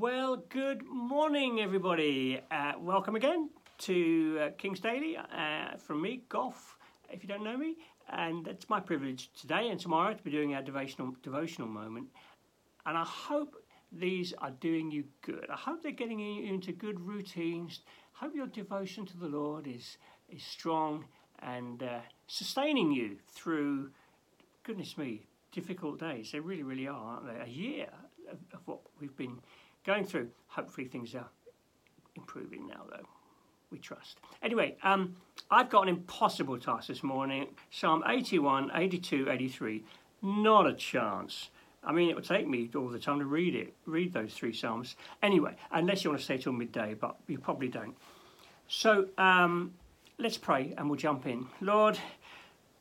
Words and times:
Well, 0.00 0.38
good 0.48 0.82
morning, 0.86 1.60
everybody. 1.60 2.40
Uh, 2.50 2.72
welcome 2.80 3.16
again 3.16 3.50
to 3.80 4.40
uh, 4.40 4.48
King's 4.56 4.80
Daily 4.80 5.18
uh, 5.18 5.76
from 5.76 6.00
me, 6.00 6.22
Goff, 6.30 6.78
if 7.10 7.22
you 7.22 7.28
don't 7.28 7.44
know 7.44 7.58
me. 7.58 7.76
And 8.08 8.48
it's 8.48 8.70
my 8.70 8.80
privilege 8.80 9.28
today 9.38 9.68
and 9.68 9.78
tomorrow 9.78 10.14
to 10.14 10.22
be 10.22 10.30
doing 10.30 10.54
our 10.54 10.62
devotional, 10.62 11.14
devotional 11.22 11.68
moment. 11.68 12.06
And 12.86 12.96
I 12.96 13.04
hope 13.04 13.56
these 13.92 14.32
are 14.38 14.52
doing 14.52 14.90
you 14.90 15.04
good. 15.20 15.44
I 15.52 15.56
hope 15.56 15.82
they're 15.82 15.92
getting 15.92 16.18
you 16.18 16.50
into 16.50 16.72
good 16.72 16.98
routines. 16.98 17.80
Hope 18.14 18.34
your 18.34 18.46
devotion 18.46 19.04
to 19.04 19.18
the 19.18 19.28
Lord 19.28 19.66
is, 19.66 19.98
is 20.30 20.42
strong 20.42 21.04
and 21.40 21.82
uh, 21.82 21.98
sustaining 22.26 22.90
you 22.90 23.18
through, 23.34 23.90
goodness 24.62 24.96
me, 24.96 25.26
difficult 25.52 26.00
days. 26.00 26.32
They 26.32 26.40
really, 26.40 26.62
really 26.62 26.88
are, 26.88 26.94
aren't 26.94 27.26
they? 27.26 27.44
A 27.44 27.52
year 27.54 27.88
of, 28.32 28.38
of 28.54 28.60
what 28.64 28.80
we've 28.98 29.14
been 29.14 29.40
going 29.90 30.04
through. 30.04 30.28
Hopefully, 30.46 30.86
things 30.86 31.14
are 31.14 31.28
improving 32.14 32.66
now, 32.68 32.82
though. 32.88 33.06
We 33.72 33.78
trust. 33.78 34.18
Anyway, 34.42 34.76
um, 34.82 35.16
I've 35.50 35.68
got 35.68 35.82
an 35.82 35.88
impossible 35.88 36.58
task 36.58 36.88
this 36.88 37.02
morning 37.02 37.48
Psalm 37.70 38.02
81, 38.06 38.70
82, 38.74 39.28
83. 39.30 39.84
Not 40.22 40.66
a 40.66 40.74
chance. 40.74 41.50
I 41.82 41.92
mean, 41.92 42.10
it 42.10 42.14
would 42.14 42.24
take 42.24 42.46
me 42.46 42.68
all 42.76 42.88
the 42.88 42.98
time 42.98 43.18
to 43.20 43.24
read 43.24 43.54
it, 43.54 43.74
read 43.86 44.12
those 44.12 44.34
three 44.34 44.52
Psalms. 44.52 44.96
Anyway, 45.22 45.54
unless 45.72 46.04
you 46.04 46.10
want 46.10 46.20
to 46.20 46.24
stay 46.24 46.38
till 46.38 46.52
midday, 46.52 46.94
but 46.94 47.16
you 47.26 47.38
probably 47.38 47.68
don't. 47.68 47.96
So 48.68 49.06
um, 49.18 49.74
let's 50.18 50.38
pray 50.38 50.74
and 50.76 50.88
we'll 50.88 50.98
jump 50.98 51.26
in. 51.26 51.46
Lord, 51.60 51.98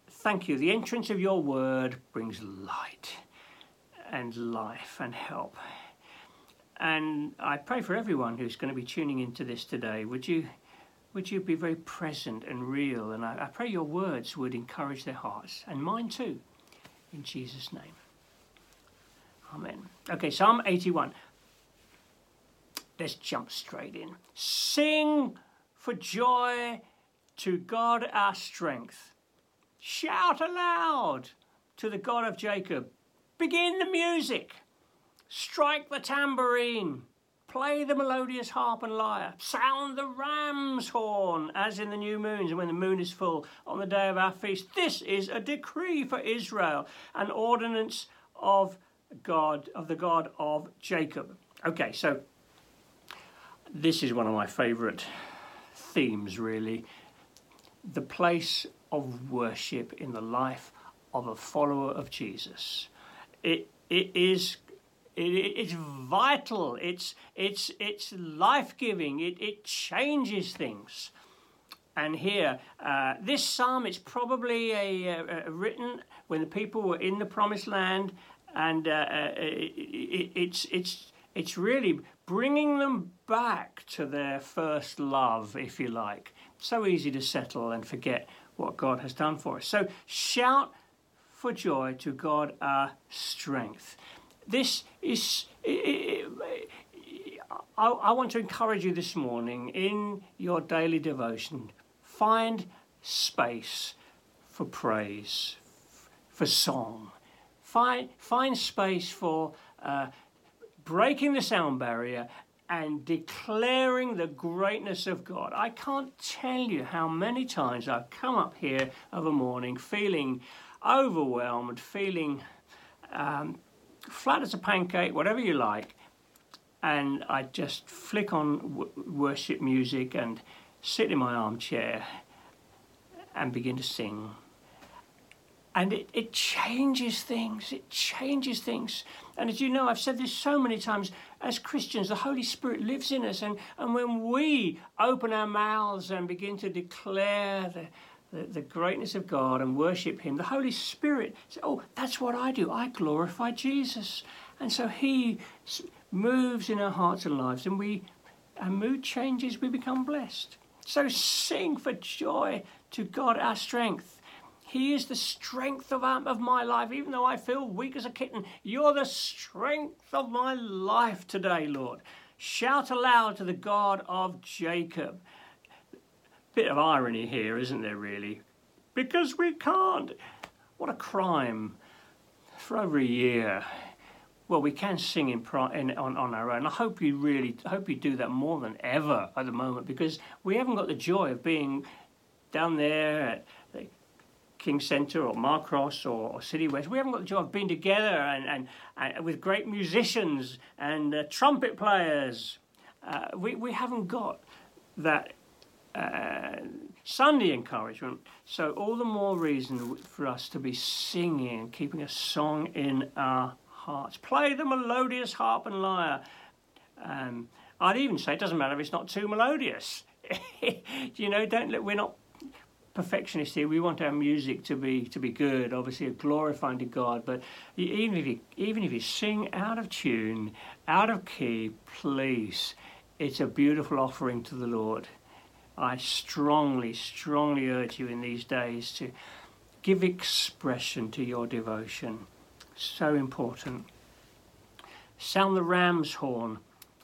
thank 0.08 0.47
you. 0.47 0.58
The 0.58 0.72
entrance 0.72 1.09
of 1.09 1.19
your 1.19 1.41
word 1.41 1.95
brings 2.12 2.41
light 2.41 3.16
and 4.12 4.36
life 4.36 4.97
and 5.00 5.16
help. 5.16 5.56
And 6.80 7.33
I 7.39 7.58
pray 7.58 7.81
for 7.81 7.95
everyone 7.95 8.38
who's 8.38 8.55
going 8.55 8.73
to 8.73 8.75
be 8.75 8.85
tuning 8.85 9.19
into 9.19 9.44
this 9.44 9.66
today. 9.66 10.05
Would 10.05 10.27
you, 10.27 10.47
would 11.13 11.30
you 11.30 11.41
be 11.41 11.55
very 11.55 11.75
present 11.75 12.44
and 12.45 12.63
real? 12.63 13.11
And 13.11 13.25
I, 13.25 13.38
I 13.41 13.45
pray 13.45 13.67
your 13.67 13.83
words 13.83 14.38
would 14.38 14.55
encourage 14.55 15.03
their 15.03 15.13
hearts 15.13 15.66
and 15.67 15.83
mine 15.83 16.09
too, 16.09 16.39
in 17.11 17.23
Jesus' 17.23 17.73
name. 17.73 17.95
Amen. 19.53 19.89
Okay, 20.09 20.30
Psalm 20.30 20.61
81. 20.66 21.13
Let's 23.00 23.16
jump 23.16 23.52
straight 23.52 23.95
in. 23.95 24.16
Sing 24.33 25.38
for 25.73 25.94
joy 25.94 26.81
to 27.38 27.57
God 27.57 28.07
our 28.13 28.35
strength. 28.35 29.13
Shout 29.80 30.41
aloud 30.41 31.30
to 31.77 31.89
the 31.89 31.97
God 31.97 32.27
of 32.27 32.38
Jacob. 32.38 32.89
Begin 33.38 33.80
the 33.80 33.89
music. 33.89 34.53
Strike 35.30 35.89
the 35.89 35.99
tambourine. 35.99 37.03
Play 37.47 37.83
the 37.83 37.95
melodious 37.95 38.49
harp 38.49 38.83
and 38.83 38.94
lyre. 38.94 39.33
Sound 39.38 39.97
the 39.97 40.08
ram's 40.08 40.89
horn, 40.89 41.52
as 41.55 41.80
in 41.80 41.89
the 41.89 41.97
new 41.97 42.19
moons 42.19 42.52
and 42.52 42.58
when 42.58 42.67
the 42.67 42.73
moon 42.73 42.99
is 42.99 43.11
full 43.11 43.45
on 43.66 43.80
the 43.80 43.85
day 43.85 44.09
of 44.09 44.17
our 44.17 44.31
feast. 44.31 44.67
This 44.75 45.02
is 45.02 45.30
a 45.30 45.39
decree 45.39 46.03
for 46.03 46.19
Israel, 46.19 46.88
an 47.16 47.31
ordinance 47.31 48.07
of 48.35 48.77
God, 49.23 49.69
of 49.75 49.88
the 49.88 49.95
God 49.95 50.30
of 50.38 50.69
Jacob. 50.80 51.38
Okay, 51.66 51.91
so 51.91 52.22
this 53.73 54.03
is 54.03 54.13
one 54.13 54.27
of 54.27 54.33
my 54.33 54.45
favourite 54.45 55.05
themes, 55.73 56.39
really. 56.39 56.85
The 57.83 58.02
place 58.02 58.66
of 58.91 59.31
worship 59.31 59.94
in 59.94 60.11
the 60.11 60.22
life 60.22 60.72
of 61.13 61.27
a 61.27 61.35
follower 61.35 61.91
of 61.91 62.09
Jesus. 62.09 62.89
It, 63.41 63.69
it 63.89 64.16
is 64.16 64.57
it, 65.16 65.22
it's 65.22 65.74
vital. 65.74 66.78
It's 66.81 67.16
it's 67.36 67.72
it's 67.80 68.14
life 68.14 68.78
giving. 68.78 69.20
It 69.20 69.42
it 69.42 69.64
changes 69.64 70.53
things. 70.53 71.12
And 71.96 72.16
here, 72.16 72.59
uh, 72.80 73.16
this 73.22 73.44
psalm 73.44 73.86
is 73.86 73.98
probably 73.98 74.72
a, 74.72 75.09
a, 75.48 75.52
written 75.52 76.02
when 76.28 76.40
the 76.40 76.48
people 76.48 76.81
were 76.81 76.96
in 76.96 77.19
the 77.19 77.25
promised 77.25 77.68
land, 77.68 78.14
and 78.56 78.88
uh, 78.88 78.92
uh 78.92 79.31
it, 79.36 79.74
it, 79.75 80.31
it's 80.36 80.66
it's 80.72 81.12
it's 81.36 81.58
really 81.58 82.00
bringing 82.25 82.80
them 82.80 83.12
back 83.28 83.84
to 83.88 84.06
their 84.06 84.40
first 84.40 85.00
love, 85.00 85.58
if 85.58 85.80
you 85.80 85.90
like. 85.90 86.34
So 86.58 86.86
easy 86.86 87.12
to 87.12 87.22
settle 87.22 87.72
and 87.72 87.86
forget 87.86 88.30
what 88.56 88.78
God 88.78 89.00
has 89.00 89.14
done 89.14 89.38
for 89.38 89.58
us. 89.58 89.68
So 89.68 89.88
shout 90.06 90.74
for 91.31 91.53
joy 91.53 91.94
to 92.00 92.12
God 92.12 92.53
our 92.62 92.92
strength 93.09 93.96
this 94.50 94.84
is. 95.02 95.46
I, 97.78 97.88
I 97.88 98.12
want 98.12 98.32
to 98.32 98.40
encourage 98.40 98.84
you 98.84 98.94
this 98.94 99.16
morning 99.16 99.70
in 99.70 100.22
your 100.38 100.60
daily 100.60 101.00
devotion. 101.00 101.72
Find 102.04 102.66
space 103.02 103.94
for 104.50 104.66
praise, 104.66 105.56
for 106.28 106.46
song. 106.46 107.12
Find, 107.64 108.10
find 108.18 108.58
space 108.58 109.10
for 109.10 109.54
uh, 109.82 110.08
breaking 110.84 111.34
the 111.34 111.42
sound 111.42 111.80
barrier 111.80 112.28
and 112.70 113.06
declaring 113.06 114.18
the 114.18 114.28
greatness 114.28 115.08
of 115.08 115.24
God. 115.24 115.54
I 115.56 115.70
can't 115.70 116.12
tell 116.18 116.60
you 116.60 116.84
how 116.84 117.08
many 117.08 117.46
times 117.46 117.88
I've 117.88 118.10
come 118.10 118.36
up 118.36 118.56
here 118.58 118.90
of 119.14 119.26
a 119.26 119.31
morning 119.31 119.78
feeling 119.78 120.42
overwhelmed, 120.86 121.80
feeling 121.80 122.44
um, 123.14 123.58
flat 124.09 124.42
as 124.42 124.53
a 124.53 124.58
pancake, 124.58 125.14
whatever 125.14 125.40
you 125.40 125.53
like, 125.53 125.96
and 126.81 127.24
I 127.28 127.44
just 127.44 127.88
flick 127.88 128.31
on 128.34 128.88
worship 128.96 129.62
music 129.62 130.16
and 130.16 130.42
sit 130.81 131.12
in 131.12 131.18
my 131.18 131.34
armchair 131.34 132.06
and 133.36 133.52
begin 133.52 133.75
to 133.78 133.84
sing. 133.84 134.31
And 135.75 135.94
it, 135.94 136.09
it 136.14 136.34
changes 136.34 137.22
things. 137.22 137.72
It 137.72 137.90
changes 137.90 138.59
things. 138.59 139.03
And 139.38 139.50
as 139.50 139.62
you 139.62 139.69
know, 139.69 139.88
I've 139.88 140.00
said 140.00 140.18
this 140.18 140.34
so 140.34 140.58
many 140.59 140.80
times, 140.80 141.12
as 141.42 141.59
Christians, 141.59 142.09
the 142.09 142.16
Holy 142.16 142.44
Spirit 142.44 142.81
lives 142.81 143.12
in 143.12 143.24
us. 143.24 143.42
And, 143.42 143.58
and 143.78 143.94
when 143.94 144.30
we 144.30 144.80
open 145.00 145.31
our 145.31 145.48
mouths 145.48 146.12
and 146.12 146.28
begin 146.28 146.58
to 146.58 146.69
declare 146.69 147.69
the, 147.74 147.88
the, 148.31 148.44
the 148.44 148.62
greatness 148.62 149.16
of 149.16 149.28
God 149.28 149.62
and 149.62 149.78
worship 149.78 150.22
Him, 150.22 150.35
the 150.35 150.44
Holy 150.44 150.72
Spirit 150.72 151.35
says, 151.50 151.62
Oh, 151.63 151.84
that's 151.95 152.22
what 152.22 152.35
I 152.35 152.51
do. 152.51 152.72
I 152.72 152.88
glorify 152.88 153.51
Jesus. 153.51 154.23
And 154.59 154.72
so 154.72 154.88
He 154.88 155.40
moves 156.12 156.69
in 156.69 156.79
our 156.79 156.91
hearts 156.91 157.25
and 157.25 157.38
lives, 157.38 157.66
and 157.66 157.79
we, 157.79 158.03
our 158.59 158.69
mood 158.69 159.03
changes, 159.03 159.62
we 159.62 159.69
become 159.69 160.06
blessed. 160.06 160.57
So 160.85 161.07
sing 161.07 161.78
for 161.78 161.94
joy 161.94 162.63
to 162.91 163.03
God, 163.03 163.38
our 163.38 163.56
strength. 163.56 164.19
He 164.66 164.94
is 164.94 165.06
the 165.06 165.16
strength 165.16 165.91
of, 165.91 166.03
um, 166.03 166.28
of 166.28 166.39
my 166.39 166.63
life, 166.63 166.91
even 166.91 167.12
though 167.12 167.25
I 167.25 167.38
feel 167.38 167.68
weak 167.68 167.95
as 167.95 168.06
a 168.06 168.09
kitten. 168.12 168.45
You're 168.62 168.94
the 168.94 169.06
strength 169.06 170.13
of 170.13 170.29
my 170.29 170.53
life 170.53 171.25
today, 171.25 171.66
Lord. 171.66 172.01
Shout 172.38 172.91
aloud 172.91 173.38
to 173.38 173.44
the 173.44 173.53
God 173.53 174.03
of 174.07 174.41
Jacob 174.41 175.22
bit 176.56 176.68
of 176.68 176.78
irony 176.78 177.26
here, 177.26 177.58
isn't 177.58 177.82
there, 177.82 177.98
really? 177.98 178.42
Because 178.94 179.38
we 179.38 179.54
can't. 179.54 180.12
What 180.78 180.90
a 180.90 180.94
crime. 180.94 181.76
For 182.58 182.78
over 182.78 183.00
a 183.00 183.04
year, 183.04 183.64
well, 184.50 184.62
we 184.62 184.72
can 184.72 184.98
sing 184.98 185.30
in, 185.30 185.46
in, 185.74 185.92
on, 185.92 186.18
on 186.18 186.34
our 186.34 186.52
own. 186.52 186.66
I 186.66 186.70
hope 186.70 187.02
you 187.02 187.16
really, 187.18 187.56
hope 187.66 187.88
you 187.88 187.96
do 187.96 188.16
that 188.18 188.32
more 188.32 188.60
than 188.60 188.78
ever 188.82 189.30
at 189.38 189.46
the 189.46 189.52
moment 189.52 189.86
because 189.86 190.19
we 190.44 190.57
haven't 190.57 190.75
got 190.75 190.88
the 190.88 190.96
joy 190.96 191.31
of 191.31 191.44
being 191.44 191.86
down 192.52 192.75
there 192.75 193.22
at 193.22 193.48
the 193.74 193.88
King 194.57 194.80
Centre 194.80 195.25
or 195.25 195.36
Marcross 195.36 196.06
or, 196.06 196.34
or, 196.34 196.42
City 196.42 196.68
West. 196.68 196.88
We 196.88 196.98
haven't 196.98 197.13
got 197.13 197.22
the 197.22 197.28
joy 197.28 197.38
of 197.38 197.52
being 197.52 197.68
together 197.68 198.07
and, 198.07 198.45
and, 198.48 198.68
and 198.98 199.24
with 199.24 199.40
great 199.40 199.68
musicians 199.68 200.57
and 200.78 201.13
uh, 201.13 201.24
trumpet 201.30 201.78
players. 201.78 202.57
Uh, 203.07 203.28
we, 203.38 203.56
we 203.56 203.72
haven't 203.72 204.07
got 204.07 204.42
that 204.98 205.34
uh, 205.95 206.57
Sunday 207.03 207.53
encouragement. 207.53 208.19
So, 208.45 208.71
all 208.71 208.95
the 208.95 209.06
more 209.06 209.38
reason 209.38 209.95
for 209.95 210.27
us 210.27 210.50
to 210.50 210.59
be 210.59 210.74
singing 210.74 211.71
keeping 211.71 212.01
a 212.01 212.09
song 212.09 212.68
in 212.75 213.09
our 213.18 213.56
hearts. 213.68 214.18
Play 214.18 214.53
the 214.53 214.65
melodious 214.65 215.33
harp 215.33 215.65
and 215.65 215.81
lyre. 215.81 216.21
Um, 217.03 217.50
I'd 217.81 217.97
even 217.97 218.18
say 218.18 218.33
it 218.33 218.39
doesn't 218.39 218.57
matter 218.57 218.75
if 218.75 218.81
it's 218.81 218.91
not 218.91 219.07
too 219.07 219.27
melodious. 219.27 220.03
you 221.15 221.30
know, 221.30 221.45
don't 221.45 221.83
we're 221.83 221.95
not 221.95 222.15
perfectionists 222.94 223.56
here. 223.56 223.68
We 223.68 223.80
want 223.80 224.01
our 224.01 224.12
music 224.12 224.63
to 224.65 224.75
be 224.75 225.06
to 225.06 225.19
be 225.19 225.30
good, 225.30 225.74
obviously 225.74 226.09
glorifying 226.09 226.80
to 226.80 226.85
God. 226.85 227.24
But 227.25 227.42
even 227.77 228.18
if 228.18 228.27
you 228.27 228.39
even 228.57 228.83
if 228.83 228.92
you 228.92 229.00
sing 229.00 229.53
out 229.53 229.80
of 229.80 229.89
tune, 229.89 230.51
out 230.88 231.09
of 231.09 231.25
key, 231.25 231.71
please, 232.00 232.75
it's 233.18 233.39
a 233.39 233.47
beautiful 233.47 234.00
offering 234.00 234.44
to 234.44 234.56
the 234.56 234.68
Lord. 234.68 235.07
I 235.80 235.96
strongly, 235.98 236.94
strongly 236.94 237.70
urge 237.70 238.00
you 238.00 238.08
in 238.08 238.20
these 238.22 238.44
days 238.44 238.92
to 238.94 239.12
give 239.81 240.04
expression 240.04 241.10
to 241.12 241.24
your 241.24 241.48
devotion. 241.48 242.28
So 242.76 243.16
important. 243.16 243.86
Sound 245.18 245.56
the 245.56 245.64
ram's 245.64 246.16
horn. 246.16 246.60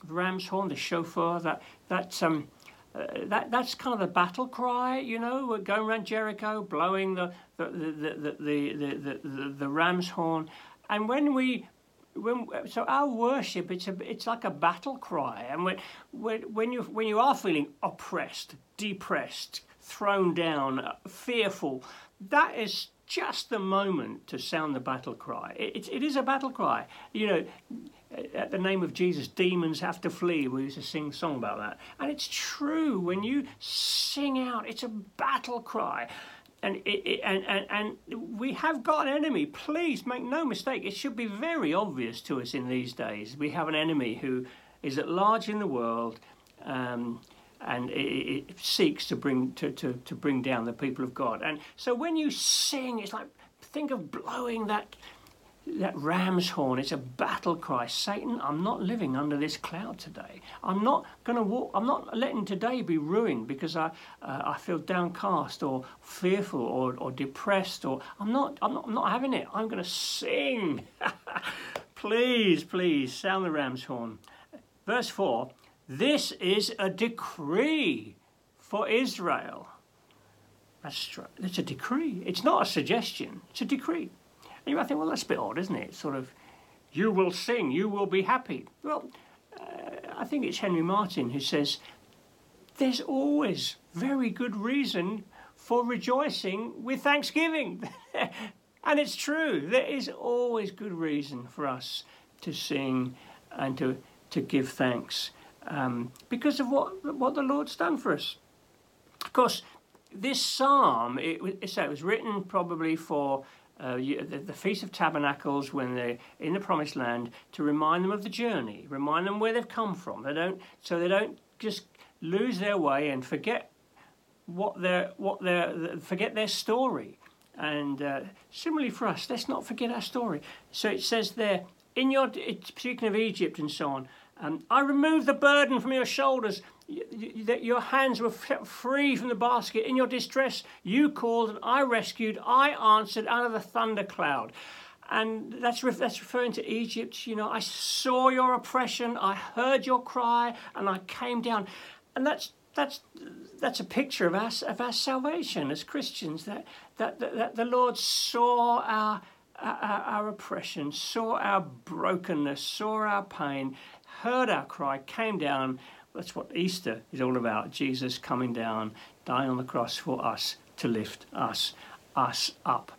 The 0.06 0.12
ram's 0.12 0.48
horn, 0.48 0.68
the 0.68 0.76
shofar, 0.76 1.40
that 1.40 1.62
that 1.88 2.22
um, 2.22 2.48
uh, 2.94 3.06
that 3.24 3.50
that's 3.50 3.74
kind 3.74 3.94
of 3.94 4.00
the 4.00 4.06
battle 4.06 4.46
cry, 4.46 4.98
you 4.98 5.18
know, 5.18 5.46
we're 5.46 5.58
going 5.58 5.80
around 5.80 6.06
Jericho, 6.06 6.62
blowing 6.62 7.14
the 7.14 7.32
the 7.56 7.64
the 7.64 8.36
the 8.38 8.72
the, 8.72 8.94
the, 8.94 9.20
the, 9.24 9.54
the 9.58 9.68
ram's 9.68 10.10
horn, 10.10 10.50
and 10.88 11.08
when 11.08 11.34
we 11.34 11.66
when, 12.16 12.46
so 12.66 12.84
our 12.84 13.08
worship 13.08 13.70
it's 13.70 13.88
a 13.88 13.96
it's 14.00 14.26
like 14.26 14.44
a 14.44 14.50
battle 14.50 14.96
cry 14.96 15.46
and 15.48 15.64
when 15.64 15.76
when 16.12 16.42
when 16.52 16.72
you 16.72 16.82
when 16.82 17.06
you 17.06 17.18
are 17.18 17.34
feeling 17.34 17.68
oppressed 17.82 18.56
depressed 18.76 19.62
thrown 19.80 20.34
down 20.34 20.80
uh, 20.80 20.94
fearful 21.06 21.82
that 22.20 22.56
is 22.56 22.88
just 23.06 23.50
the 23.50 23.58
moment 23.58 24.26
to 24.26 24.38
sound 24.38 24.74
the 24.74 24.80
battle 24.80 25.14
cry 25.14 25.54
it, 25.58 25.88
it 25.92 26.02
is 26.02 26.16
a 26.16 26.22
battle 26.22 26.50
cry 26.50 26.86
you 27.12 27.26
know 27.26 27.44
at 28.34 28.50
the 28.50 28.58
name 28.58 28.82
of 28.82 28.94
Jesus, 28.94 29.26
demons 29.26 29.80
have 29.80 30.00
to 30.02 30.10
flee. 30.10 30.48
We 30.48 30.64
used 30.64 30.76
to 30.76 30.82
sing 30.82 31.08
a 31.08 31.12
song 31.12 31.36
about 31.36 31.58
that. 31.58 31.78
And 31.98 32.10
it's 32.10 32.28
true. 32.30 33.00
When 33.00 33.22
you 33.22 33.44
sing 33.58 34.38
out, 34.38 34.68
it's 34.68 34.84
a 34.84 34.88
battle 34.88 35.60
cry. 35.60 36.08
And, 36.62 36.82
and, 36.86 37.44
and, 37.46 37.66
and 37.70 38.38
we 38.38 38.54
have 38.54 38.82
got 38.82 39.06
an 39.06 39.14
enemy. 39.14 39.46
Please 39.46 40.06
make 40.06 40.22
no 40.22 40.44
mistake. 40.44 40.84
It 40.84 40.96
should 40.96 41.14
be 41.14 41.26
very 41.26 41.72
obvious 41.72 42.20
to 42.22 42.40
us 42.40 42.54
in 42.54 42.68
these 42.68 42.92
days. 42.92 43.36
We 43.36 43.50
have 43.50 43.68
an 43.68 43.74
enemy 43.74 44.16
who 44.16 44.46
is 44.82 44.98
at 44.98 45.08
large 45.08 45.48
in 45.48 45.58
the 45.58 45.66
world 45.66 46.18
um, 46.64 47.20
and 47.60 47.90
it, 47.90 48.48
it, 48.50 48.58
seeks 48.58 49.06
to 49.08 49.16
bring, 49.16 49.52
to, 49.52 49.70
to, 49.72 49.94
to 50.04 50.14
bring 50.14 50.42
down 50.42 50.64
the 50.64 50.72
people 50.72 51.04
of 51.04 51.14
God. 51.14 51.42
And 51.42 51.58
so 51.76 51.94
when 51.94 52.16
you 52.16 52.30
sing, 52.30 52.98
it's 52.98 53.12
like, 53.12 53.28
think 53.60 53.90
of 53.90 54.10
blowing 54.10 54.66
that 54.66 54.96
that 55.66 55.96
ram's 55.96 56.50
horn, 56.50 56.78
it's 56.78 56.92
a 56.92 56.96
battle 56.96 57.56
cry. 57.56 57.86
Satan, 57.86 58.40
I'm 58.42 58.62
not 58.62 58.82
living 58.82 59.16
under 59.16 59.36
this 59.36 59.56
cloud 59.56 59.98
today. 59.98 60.40
I'm 60.62 60.84
not 60.84 61.04
going 61.24 61.36
to 61.36 61.42
walk, 61.42 61.72
I'm 61.74 61.86
not 61.86 62.16
letting 62.16 62.44
today 62.44 62.82
be 62.82 62.98
ruined 62.98 63.48
because 63.48 63.76
I, 63.76 63.90
uh, 64.22 64.42
I 64.44 64.58
feel 64.58 64.78
downcast 64.78 65.62
or 65.62 65.84
fearful 66.00 66.60
or, 66.60 66.96
or 66.96 67.10
depressed 67.10 67.84
or 67.84 68.00
I'm 68.20 68.32
not, 68.32 68.58
I'm 68.62 68.74
not, 68.74 68.84
I'm 68.86 68.94
not 68.94 69.10
having 69.10 69.34
it. 69.34 69.48
I'm 69.52 69.68
going 69.68 69.82
to 69.82 69.88
sing. 69.88 70.86
please, 71.94 72.62
please, 72.62 73.12
sound 73.12 73.44
the 73.44 73.50
ram's 73.50 73.84
horn. 73.84 74.18
Verse 74.86 75.08
4 75.08 75.50
This 75.88 76.32
is 76.32 76.74
a 76.78 76.88
decree 76.88 78.14
for 78.58 78.88
Israel. 78.88 79.68
That's, 80.82 81.18
it's 81.38 81.58
a 81.58 81.62
decree. 81.62 82.22
It's 82.24 82.44
not 82.44 82.62
a 82.62 82.64
suggestion, 82.66 83.40
it's 83.50 83.62
a 83.62 83.64
decree. 83.64 84.10
You 84.66 84.76
might 84.76 84.88
think, 84.88 84.98
well, 84.98 85.08
that's 85.08 85.22
a 85.22 85.26
bit 85.26 85.38
odd, 85.38 85.58
isn't 85.58 85.76
it? 85.76 85.94
Sort 85.94 86.16
of, 86.16 86.32
you 86.92 87.10
will 87.12 87.30
sing, 87.30 87.70
you 87.70 87.88
will 87.88 88.06
be 88.06 88.22
happy. 88.22 88.66
Well, 88.82 89.08
uh, 89.58 89.64
I 90.16 90.24
think 90.24 90.44
it's 90.44 90.58
Henry 90.58 90.82
Martin 90.82 91.30
who 91.30 91.40
says, 91.40 91.78
there's 92.78 93.00
always 93.00 93.76
very 93.94 94.28
good 94.28 94.56
reason 94.56 95.24
for 95.54 95.84
rejoicing 95.84 96.82
with 96.82 97.02
thanksgiving. 97.02 97.88
and 98.84 99.00
it's 99.00 99.16
true, 99.16 99.66
there 99.68 99.86
is 99.86 100.08
always 100.08 100.70
good 100.72 100.92
reason 100.92 101.46
for 101.46 101.66
us 101.66 102.04
to 102.40 102.52
sing 102.52 103.14
and 103.52 103.78
to, 103.78 103.96
to 104.30 104.40
give 104.40 104.68
thanks 104.68 105.30
um, 105.68 106.12
because 106.28 106.60
of 106.60 106.68
what, 106.68 107.04
what 107.16 107.34
the 107.34 107.42
Lord's 107.42 107.76
done 107.76 107.96
for 107.96 108.12
us. 108.12 108.36
Of 109.24 109.32
course, 109.32 109.62
this 110.14 110.40
psalm, 110.40 111.18
it, 111.18 111.40
it, 111.42 111.78
it 111.78 111.90
was 111.90 112.02
written 112.02 112.44
probably 112.44 112.96
for 112.96 113.44
uh, 113.78 113.96
the, 113.96 114.42
the, 114.46 114.52
Feast 114.52 114.82
of 114.82 114.90
Tabernacles 114.90 115.72
when 115.72 115.94
they're 115.94 116.18
in 116.40 116.54
the 116.54 116.60
Promised 116.60 116.96
Land 116.96 117.30
to 117.52 117.62
remind 117.62 118.04
them 118.04 118.10
of 118.10 118.22
the 118.22 118.28
journey, 118.30 118.86
remind 118.88 119.26
them 119.26 119.38
where 119.38 119.52
they've 119.52 119.68
come 119.68 119.94
from. 119.94 120.22
They 120.22 120.32
don't, 120.32 120.60
so 120.80 120.98
they 120.98 121.08
don't 121.08 121.38
just 121.58 121.84
lose 122.22 122.58
their 122.58 122.78
way 122.78 123.10
and 123.10 123.24
forget 123.24 123.70
what 124.46 124.80
their 124.80 125.12
what 125.16 125.42
their 125.42 125.96
forget 126.00 126.34
their 126.34 126.48
story. 126.48 127.18
And 127.58 128.02
uh, 128.02 128.20
similarly 128.50 128.90
for 128.90 129.08
us, 129.08 129.28
let's 129.30 129.48
not 129.48 129.66
forget 129.66 129.90
our 129.90 130.02
story. 130.02 130.42
So 130.70 130.90
it 130.90 131.02
says 131.02 131.32
there, 131.32 131.64
in 131.94 132.10
your 132.10 132.30
speaking 132.64 133.08
of 133.08 133.16
Egypt 133.16 133.58
and 133.58 133.70
so 133.70 133.90
on, 133.90 134.08
um, 134.38 134.64
I 134.70 134.80
removed 134.80 135.26
the 135.26 135.34
burden 135.34 135.80
from 135.80 135.92
your 135.92 136.04
shoulders 136.04 136.62
that 137.44 137.64
your 137.64 137.80
hands 137.80 138.20
were 138.20 138.30
free 138.30 139.16
from 139.16 139.28
the 139.28 139.34
basket. 139.34 139.88
In 139.88 139.96
your 139.96 140.06
distress, 140.06 140.62
you 140.82 141.10
called 141.10 141.50
and 141.50 141.58
I 141.62 141.82
rescued. 141.82 142.38
I 142.44 142.70
answered 142.98 143.26
out 143.26 143.46
of 143.46 143.52
the 143.52 143.60
thunder 143.60 144.04
cloud. 144.04 144.52
And 145.10 145.56
that's, 145.60 145.80
that's 145.80 146.20
referring 146.20 146.52
to 146.52 146.68
Egypt. 146.68 147.26
You 147.26 147.36
know, 147.36 147.48
I 147.48 147.60
saw 147.60 148.28
your 148.28 148.54
oppression, 148.54 149.16
I 149.16 149.34
heard 149.34 149.86
your 149.86 150.02
cry, 150.02 150.54
and 150.74 150.88
I 150.88 150.98
came 151.06 151.42
down. 151.42 151.66
And 152.14 152.26
that's, 152.26 152.52
that's, 152.74 153.00
that's 153.60 153.80
a 153.80 153.84
picture 153.84 154.26
of 154.26 154.34
our, 154.34 154.50
of 154.68 154.80
our 154.80 154.92
salvation 154.92 155.70
as 155.70 155.84
Christians, 155.84 156.44
that, 156.44 156.66
that, 156.98 157.20
that, 157.20 157.36
that 157.36 157.56
the 157.56 157.64
Lord 157.64 157.96
saw 157.96 158.80
our, 158.80 159.22
our, 159.60 159.78
our 159.82 160.28
oppression, 160.28 160.90
saw 160.90 161.36
our 161.36 161.60
brokenness, 161.60 162.60
saw 162.60 162.98
our 162.98 163.22
pain, 163.22 163.76
heard 164.22 164.48
our 164.50 164.64
cry, 164.64 164.98
came 164.98 165.38
down, 165.38 165.78
that's 166.14 166.34
what 166.34 166.54
Easter 166.56 167.02
is 167.12 167.20
all 167.20 167.36
about. 167.36 167.70
Jesus 167.70 168.18
coming 168.18 168.52
down, 168.52 168.92
dying 169.24 169.50
on 169.50 169.56
the 169.56 169.64
cross 169.64 169.96
for 169.96 170.24
us 170.24 170.56
to 170.78 170.88
lift 170.88 171.26
us, 171.32 171.74
us 172.14 172.52
up. 172.64 172.92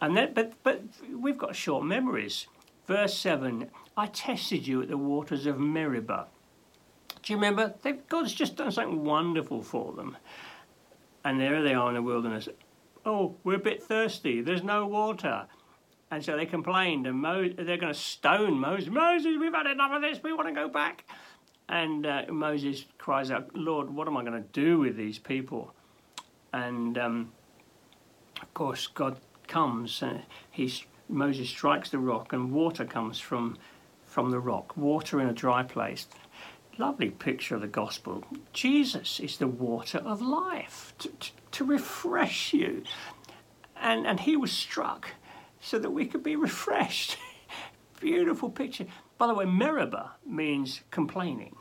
And 0.00 0.16
then, 0.16 0.32
but 0.34 0.52
but 0.62 0.82
we've 1.10 1.38
got 1.38 1.56
short 1.56 1.84
memories. 1.84 2.46
Verse 2.86 3.16
seven: 3.16 3.70
I 3.96 4.06
tested 4.06 4.66
you 4.66 4.82
at 4.82 4.88
the 4.88 4.98
waters 4.98 5.46
of 5.46 5.58
Meribah. 5.58 6.26
Do 7.22 7.32
you 7.32 7.36
remember? 7.36 7.74
They've, 7.82 8.06
God's 8.08 8.34
just 8.34 8.56
done 8.56 8.70
something 8.70 9.04
wonderful 9.04 9.62
for 9.62 9.92
them, 9.94 10.16
and 11.24 11.40
there 11.40 11.62
they 11.62 11.74
are 11.74 11.88
in 11.88 11.94
the 11.94 12.02
wilderness. 12.02 12.48
Oh, 13.04 13.36
we're 13.44 13.54
a 13.54 13.58
bit 13.58 13.82
thirsty. 13.82 14.40
There's 14.40 14.62
no 14.62 14.86
water. 14.86 15.46
And 16.10 16.24
so 16.24 16.36
they 16.36 16.46
complained, 16.46 17.06
and 17.06 17.18
Mo- 17.20 17.48
they're 17.48 17.76
going 17.76 17.92
to 17.92 17.98
stone 17.98 18.58
Moses. 18.58 18.88
Moses, 18.88 19.36
we've 19.40 19.52
had 19.52 19.66
enough 19.66 19.92
of 19.92 20.02
this. 20.02 20.22
We 20.22 20.32
want 20.32 20.48
to 20.48 20.54
go 20.54 20.68
back. 20.68 21.04
And 21.68 22.06
uh, 22.06 22.22
Moses 22.30 22.84
cries 22.96 23.32
out, 23.32 23.54
Lord, 23.56 23.90
what 23.90 24.06
am 24.06 24.16
I 24.16 24.22
going 24.22 24.40
to 24.40 24.48
do 24.52 24.78
with 24.78 24.96
these 24.96 25.18
people? 25.18 25.74
And 26.52 26.96
um, 26.96 27.32
of 28.40 28.54
course, 28.54 28.86
God 28.86 29.18
comes. 29.48 30.00
Uh, 30.00 30.20
he's, 30.50 30.84
Moses 31.08 31.48
strikes 31.48 31.90
the 31.90 31.98
rock, 31.98 32.32
and 32.32 32.52
water 32.52 32.84
comes 32.84 33.18
from, 33.18 33.58
from 34.04 34.30
the 34.30 34.38
rock, 34.38 34.76
water 34.76 35.20
in 35.20 35.28
a 35.28 35.32
dry 35.32 35.64
place. 35.64 36.06
Lovely 36.78 37.10
picture 37.10 37.56
of 37.56 37.62
the 37.62 37.66
gospel. 37.66 38.22
Jesus 38.52 39.18
is 39.18 39.38
the 39.38 39.48
water 39.48 39.98
of 39.98 40.22
life 40.22 40.94
to, 40.98 41.08
to, 41.08 41.30
to 41.50 41.64
refresh 41.64 42.52
you. 42.52 42.84
And, 43.80 44.06
and 44.06 44.20
he 44.20 44.36
was 44.36 44.52
struck 44.52 45.10
so 45.60 45.78
that 45.78 45.90
we 45.90 46.06
could 46.06 46.22
be 46.22 46.36
refreshed. 46.36 47.18
Beautiful 48.00 48.50
picture. 48.50 48.86
By 49.18 49.26
the 49.26 49.34
way, 49.34 49.46
Meribah 49.46 50.12
means 50.26 50.82
complaining. 50.90 51.56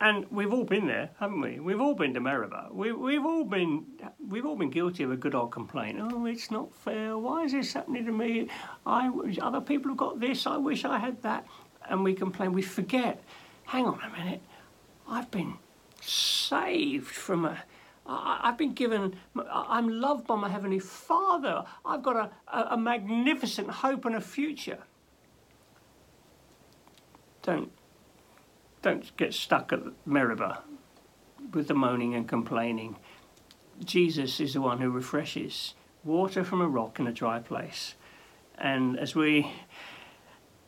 And 0.00 0.26
we've 0.32 0.52
all 0.52 0.64
been 0.64 0.88
there, 0.88 1.10
haven't 1.20 1.40
we? 1.40 1.60
We've 1.60 1.80
all 1.80 1.94
been 1.94 2.12
to 2.14 2.20
Meribah. 2.20 2.70
We, 2.72 2.90
we've 2.90 3.24
all 3.24 3.44
been 3.44 3.84
we've 4.28 4.44
all 4.44 4.56
been 4.56 4.70
guilty 4.70 5.04
of 5.04 5.12
a 5.12 5.16
good 5.16 5.32
old 5.32 5.52
complaint. 5.52 6.00
Oh, 6.00 6.26
it's 6.26 6.50
not 6.50 6.74
fair. 6.74 7.16
Why 7.16 7.44
is 7.44 7.52
this 7.52 7.72
happening 7.72 8.06
to 8.06 8.12
me? 8.12 8.48
I 8.84 9.12
other 9.40 9.60
people 9.60 9.92
have 9.92 9.98
got 9.98 10.18
this. 10.18 10.44
I 10.44 10.56
wish 10.56 10.84
I 10.84 10.98
had 10.98 11.22
that. 11.22 11.46
And 11.88 12.02
we 12.02 12.14
complain. 12.14 12.52
We 12.52 12.62
forget. 12.62 13.22
Hang 13.64 13.84
on 13.84 14.00
a 14.02 14.18
minute. 14.18 14.42
I've 15.08 15.30
been 15.30 15.54
saved 16.00 17.06
from 17.06 17.44
a 17.44 17.62
I've 18.04 18.58
been 18.58 18.74
given, 18.74 19.14
I'm 19.50 19.88
loved 19.88 20.26
by 20.26 20.36
my 20.36 20.48
Heavenly 20.48 20.80
Father. 20.80 21.64
I've 21.84 22.02
got 22.02 22.32
a, 22.52 22.74
a, 22.74 22.76
magnificent 22.76 23.70
hope 23.70 24.04
and 24.04 24.16
a 24.16 24.20
future. 24.20 24.78
Don't, 27.42 27.70
don't 28.82 29.16
get 29.16 29.34
stuck 29.34 29.72
at 29.72 29.80
Meribah 30.04 30.62
with 31.52 31.68
the 31.68 31.74
moaning 31.74 32.14
and 32.14 32.28
complaining. 32.28 32.96
Jesus 33.84 34.40
is 34.40 34.54
the 34.54 34.60
one 34.60 34.80
who 34.80 34.90
refreshes 34.90 35.74
water 36.04 36.42
from 36.42 36.60
a 36.60 36.68
rock 36.68 36.98
in 36.98 37.06
a 37.06 37.12
dry 37.12 37.38
place. 37.38 37.94
And 38.58 38.98
as 38.98 39.14
we 39.14 39.52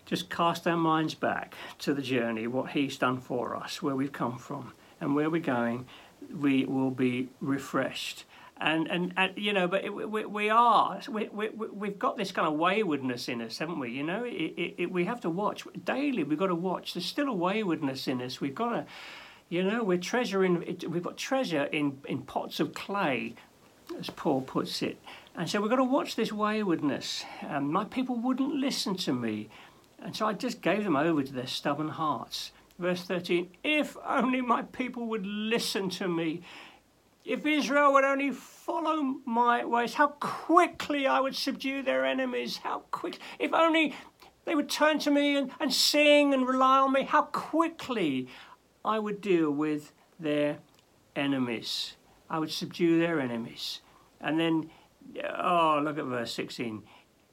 just 0.06 0.30
cast 0.30 0.66
our 0.66 0.76
minds 0.76 1.14
back 1.14 1.54
to 1.80 1.94
the 1.94 2.02
journey, 2.02 2.46
what 2.46 2.70
He's 2.70 2.96
done 2.96 3.20
for 3.20 3.56
us, 3.56 3.82
where 3.82 3.96
we've 3.96 4.12
come 4.12 4.38
from, 4.38 4.72
and 5.00 5.14
where 5.14 5.30
we're 5.30 5.40
going, 5.40 5.86
we 6.32 6.64
will 6.64 6.90
be 6.90 7.28
refreshed. 7.40 8.24
And, 8.56 8.88
and, 8.88 9.12
and 9.16 9.32
you 9.36 9.52
know, 9.52 9.66
but 9.66 9.84
it, 9.84 9.90
we, 9.90 10.24
we 10.24 10.48
are, 10.48 11.00
we, 11.08 11.28
we, 11.28 11.48
we've 11.48 11.98
got 11.98 12.16
this 12.16 12.30
kind 12.30 12.46
of 12.46 12.54
waywardness 12.54 13.28
in 13.28 13.42
us, 13.42 13.58
haven't 13.58 13.80
we? 13.80 13.90
You 13.90 14.04
know, 14.04 14.24
it, 14.24 14.30
it, 14.30 14.74
it, 14.78 14.90
we 14.92 15.04
have 15.06 15.20
to 15.22 15.30
watch 15.30 15.64
daily, 15.84 16.22
we've 16.22 16.38
got 16.38 16.46
to 16.46 16.54
watch. 16.54 16.94
There's 16.94 17.04
still 17.04 17.28
a 17.28 17.34
waywardness 17.34 18.06
in 18.06 18.22
us. 18.22 18.40
We've 18.40 18.54
got 18.54 18.70
to, 18.70 18.86
you 19.48 19.64
know, 19.64 19.82
we're 19.82 19.98
treasuring, 19.98 20.78
we've 20.88 21.02
got 21.02 21.16
treasure 21.16 21.64
in, 21.64 21.98
in 22.08 22.22
pots 22.22 22.60
of 22.60 22.74
clay, 22.74 23.34
as 23.98 24.08
Paul 24.10 24.40
puts 24.40 24.82
it. 24.82 24.98
And 25.36 25.50
so 25.50 25.60
we've 25.60 25.70
got 25.70 25.76
to 25.76 25.84
watch 25.84 26.14
this 26.14 26.32
waywardness. 26.32 27.24
Um, 27.48 27.72
my 27.72 27.84
people 27.84 28.14
wouldn't 28.14 28.54
listen 28.54 28.96
to 28.98 29.12
me. 29.12 29.48
And 30.00 30.14
so 30.14 30.26
I 30.26 30.32
just 30.32 30.62
gave 30.62 30.84
them 30.84 30.96
over 30.96 31.22
to 31.22 31.32
their 31.32 31.46
stubborn 31.46 31.88
hearts. 31.88 32.52
Verse 32.78 33.02
13 33.02 33.50
If 33.62 33.96
only 34.04 34.40
my 34.40 34.62
people 34.62 35.06
would 35.06 35.26
listen 35.26 35.90
to 35.90 36.08
me, 36.08 36.42
if 37.24 37.46
Israel 37.46 37.92
would 37.94 38.04
only 38.04 38.30
follow 38.32 39.16
my 39.24 39.64
ways, 39.64 39.94
how 39.94 40.08
quickly 40.08 41.06
I 41.06 41.20
would 41.20 41.34
subdue 41.34 41.82
their 41.82 42.04
enemies. 42.04 42.58
How 42.58 42.80
quick, 42.90 43.18
if 43.38 43.54
only 43.54 43.94
they 44.44 44.54
would 44.54 44.68
turn 44.68 44.98
to 45.00 45.10
me 45.10 45.36
and, 45.36 45.50
and 45.58 45.72
sing 45.72 46.34
and 46.34 46.46
rely 46.46 46.78
on 46.78 46.92
me, 46.92 47.04
how 47.04 47.22
quickly 47.22 48.28
I 48.84 48.98
would 48.98 49.20
deal 49.22 49.50
with 49.50 49.92
their 50.20 50.58
enemies. 51.16 51.96
I 52.28 52.38
would 52.38 52.50
subdue 52.50 52.98
their 52.98 53.20
enemies. 53.20 53.80
And 54.20 54.38
then, 54.38 54.70
oh, 55.38 55.80
look 55.82 55.98
at 55.98 56.04
verse 56.04 56.32
16. 56.32 56.82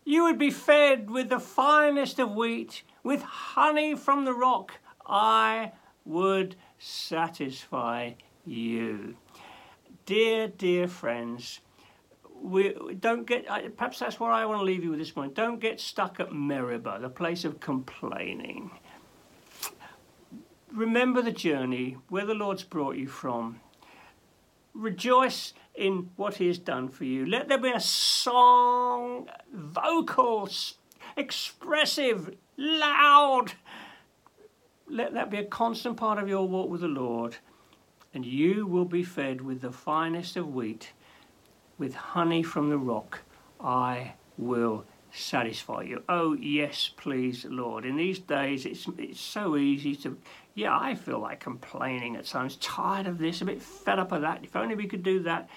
You 0.05 0.23
would 0.23 0.39
be 0.39 0.51
fed 0.51 1.09
with 1.09 1.29
the 1.29 1.39
finest 1.39 2.17
of 2.19 2.31
wheat, 2.31 2.83
with 3.03 3.21
honey 3.21 3.95
from 3.95 4.25
the 4.25 4.33
rock. 4.33 4.79
I 5.11 5.73
would 6.05 6.55
satisfy 6.79 8.13
you. 8.45 9.17
Dear, 10.05 10.47
dear 10.47 10.87
friends, 10.87 11.59
we 12.41 12.73
don't 12.99 13.27
get 13.27 13.45
perhaps 13.77 13.99
that's 13.99 14.19
what 14.19 14.31
I 14.31 14.45
want 14.45 14.61
to 14.61 14.63
leave 14.63 14.83
you 14.83 14.91
with 14.91 14.99
this 14.99 15.15
morning. 15.15 15.33
Don't 15.33 15.59
get 15.59 15.79
stuck 15.79 16.19
at 16.19 16.31
Meribah, 16.31 16.99
the 16.99 17.09
place 17.09 17.45
of 17.45 17.59
complaining. 17.59 18.71
Remember 20.73 21.21
the 21.21 21.31
journey 21.31 21.97
where 22.07 22.25
the 22.25 22.33
Lord's 22.33 22.63
brought 22.63 22.95
you 22.95 23.07
from. 23.07 23.59
Rejoice 24.73 25.53
in 25.75 26.11
what 26.15 26.35
He 26.35 26.47
has 26.47 26.57
done 26.57 26.87
for 26.87 27.03
you. 27.03 27.25
Let 27.25 27.49
there 27.49 27.57
be 27.57 27.71
a 27.71 27.79
song, 27.81 29.29
vocal, 29.53 30.49
expressive, 31.17 32.33
loud. 32.55 33.53
Let 34.91 35.13
that 35.13 35.29
be 35.29 35.37
a 35.37 35.45
constant 35.45 35.95
part 35.95 36.19
of 36.19 36.27
your 36.27 36.45
walk 36.47 36.69
with 36.69 36.81
the 36.81 36.87
Lord, 36.87 37.37
and 38.13 38.25
you 38.25 38.67
will 38.67 38.85
be 38.85 39.03
fed 39.03 39.39
with 39.39 39.61
the 39.61 39.71
finest 39.71 40.35
of 40.35 40.53
wheat, 40.53 40.91
with 41.77 41.95
honey 41.95 42.43
from 42.43 42.69
the 42.69 42.77
rock. 42.77 43.21
I 43.59 44.15
will 44.37 44.83
satisfy 45.13 45.83
you. 45.83 46.03
Oh, 46.09 46.33
yes, 46.33 46.91
please, 46.97 47.45
Lord. 47.45 47.85
In 47.85 47.95
these 47.95 48.19
days, 48.19 48.65
it's, 48.65 48.85
it's 48.97 49.21
so 49.21 49.55
easy 49.55 49.95
to 49.97 50.17
yeah, 50.53 50.77
I 50.77 50.95
feel 50.95 51.19
like 51.19 51.39
complaining 51.39 52.17
at 52.17 52.25
times, 52.25 52.57
tired 52.57 53.07
of 53.07 53.17
this, 53.17 53.41
a 53.41 53.45
bit 53.45 53.61
fed 53.61 53.99
up 53.99 54.11
of 54.11 54.21
that. 54.21 54.43
If 54.43 54.55
only 54.55 54.75
we 54.75 54.87
could 54.87 55.03
do 55.03 55.23
that. 55.23 55.49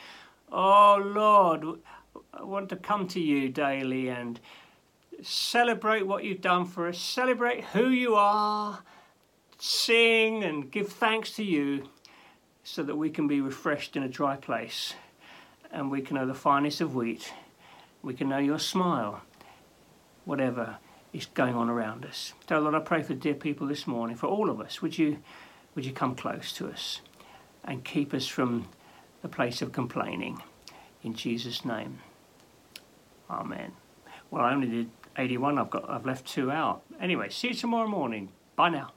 Oh, 0.52 1.02
Lord, 1.04 1.80
I 2.32 2.44
want 2.44 2.68
to 2.68 2.76
come 2.76 3.08
to 3.08 3.20
you 3.20 3.48
daily 3.48 4.08
and 4.08 4.38
celebrate 5.22 6.06
what 6.06 6.22
you've 6.22 6.40
done 6.40 6.64
for 6.64 6.86
us, 6.86 6.98
celebrate 6.98 7.64
who 7.64 7.88
you 7.88 8.14
are, 8.14 8.84
sing 9.64 10.44
and 10.44 10.70
give 10.70 10.92
thanks 10.92 11.30
to 11.32 11.42
you 11.42 11.88
so 12.64 12.82
that 12.82 12.96
we 12.96 13.08
can 13.08 13.26
be 13.26 13.40
refreshed 13.40 13.96
in 13.96 14.02
a 14.02 14.08
dry 14.08 14.36
place 14.36 14.92
and 15.72 15.90
we 15.90 16.02
can 16.02 16.16
know 16.16 16.26
the 16.26 16.34
finest 16.34 16.82
of 16.82 16.94
wheat. 16.94 17.32
We 18.02 18.12
can 18.12 18.28
know 18.28 18.36
your 18.36 18.58
smile, 18.58 19.22
whatever 20.26 20.76
is 21.14 21.24
going 21.26 21.54
on 21.54 21.70
around 21.70 22.04
us. 22.04 22.34
So 22.46 22.58
Lord, 22.58 22.74
I 22.74 22.80
pray 22.80 23.02
for 23.02 23.14
dear 23.14 23.32
people 23.32 23.66
this 23.66 23.86
morning, 23.86 24.16
for 24.16 24.26
all 24.26 24.50
of 24.50 24.60
us. 24.60 24.82
Would 24.82 24.98
you, 24.98 25.18
would 25.74 25.86
you 25.86 25.92
come 25.92 26.14
close 26.14 26.52
to 26.52 26.68
us 26.68 27.00
and 27.64 27.82
keep 27.82 28.12
us 28.12 28.26
from 28.26 28.68
the 29.22 29.28
place 29.28 29.62
of 29.62 29.72
complaining? 29.72 30.42
In 31.02 31.14
Jesus' 31.14 31.64
name, 31.64 32.00
Amen. 33.30 33.72
Well, 34.30 34.44
I 34.44 34.52
only 34.52 34.68
did 34.68 34.90
81. 35.16 35.56
I've 35.56 35.70
got 35.70 35.88
I've 35.88 36.04
left 36.04 36.26
two 36.26 36.50
out. 36.50 36.82
Anyway, 37.00 37.30
see 37.30 37.48
you 37.48 37.54
tomorrow 37.54 37.88
morning. 37.88 38.28
Bye 38.56 38.68
now. 38.68 38.92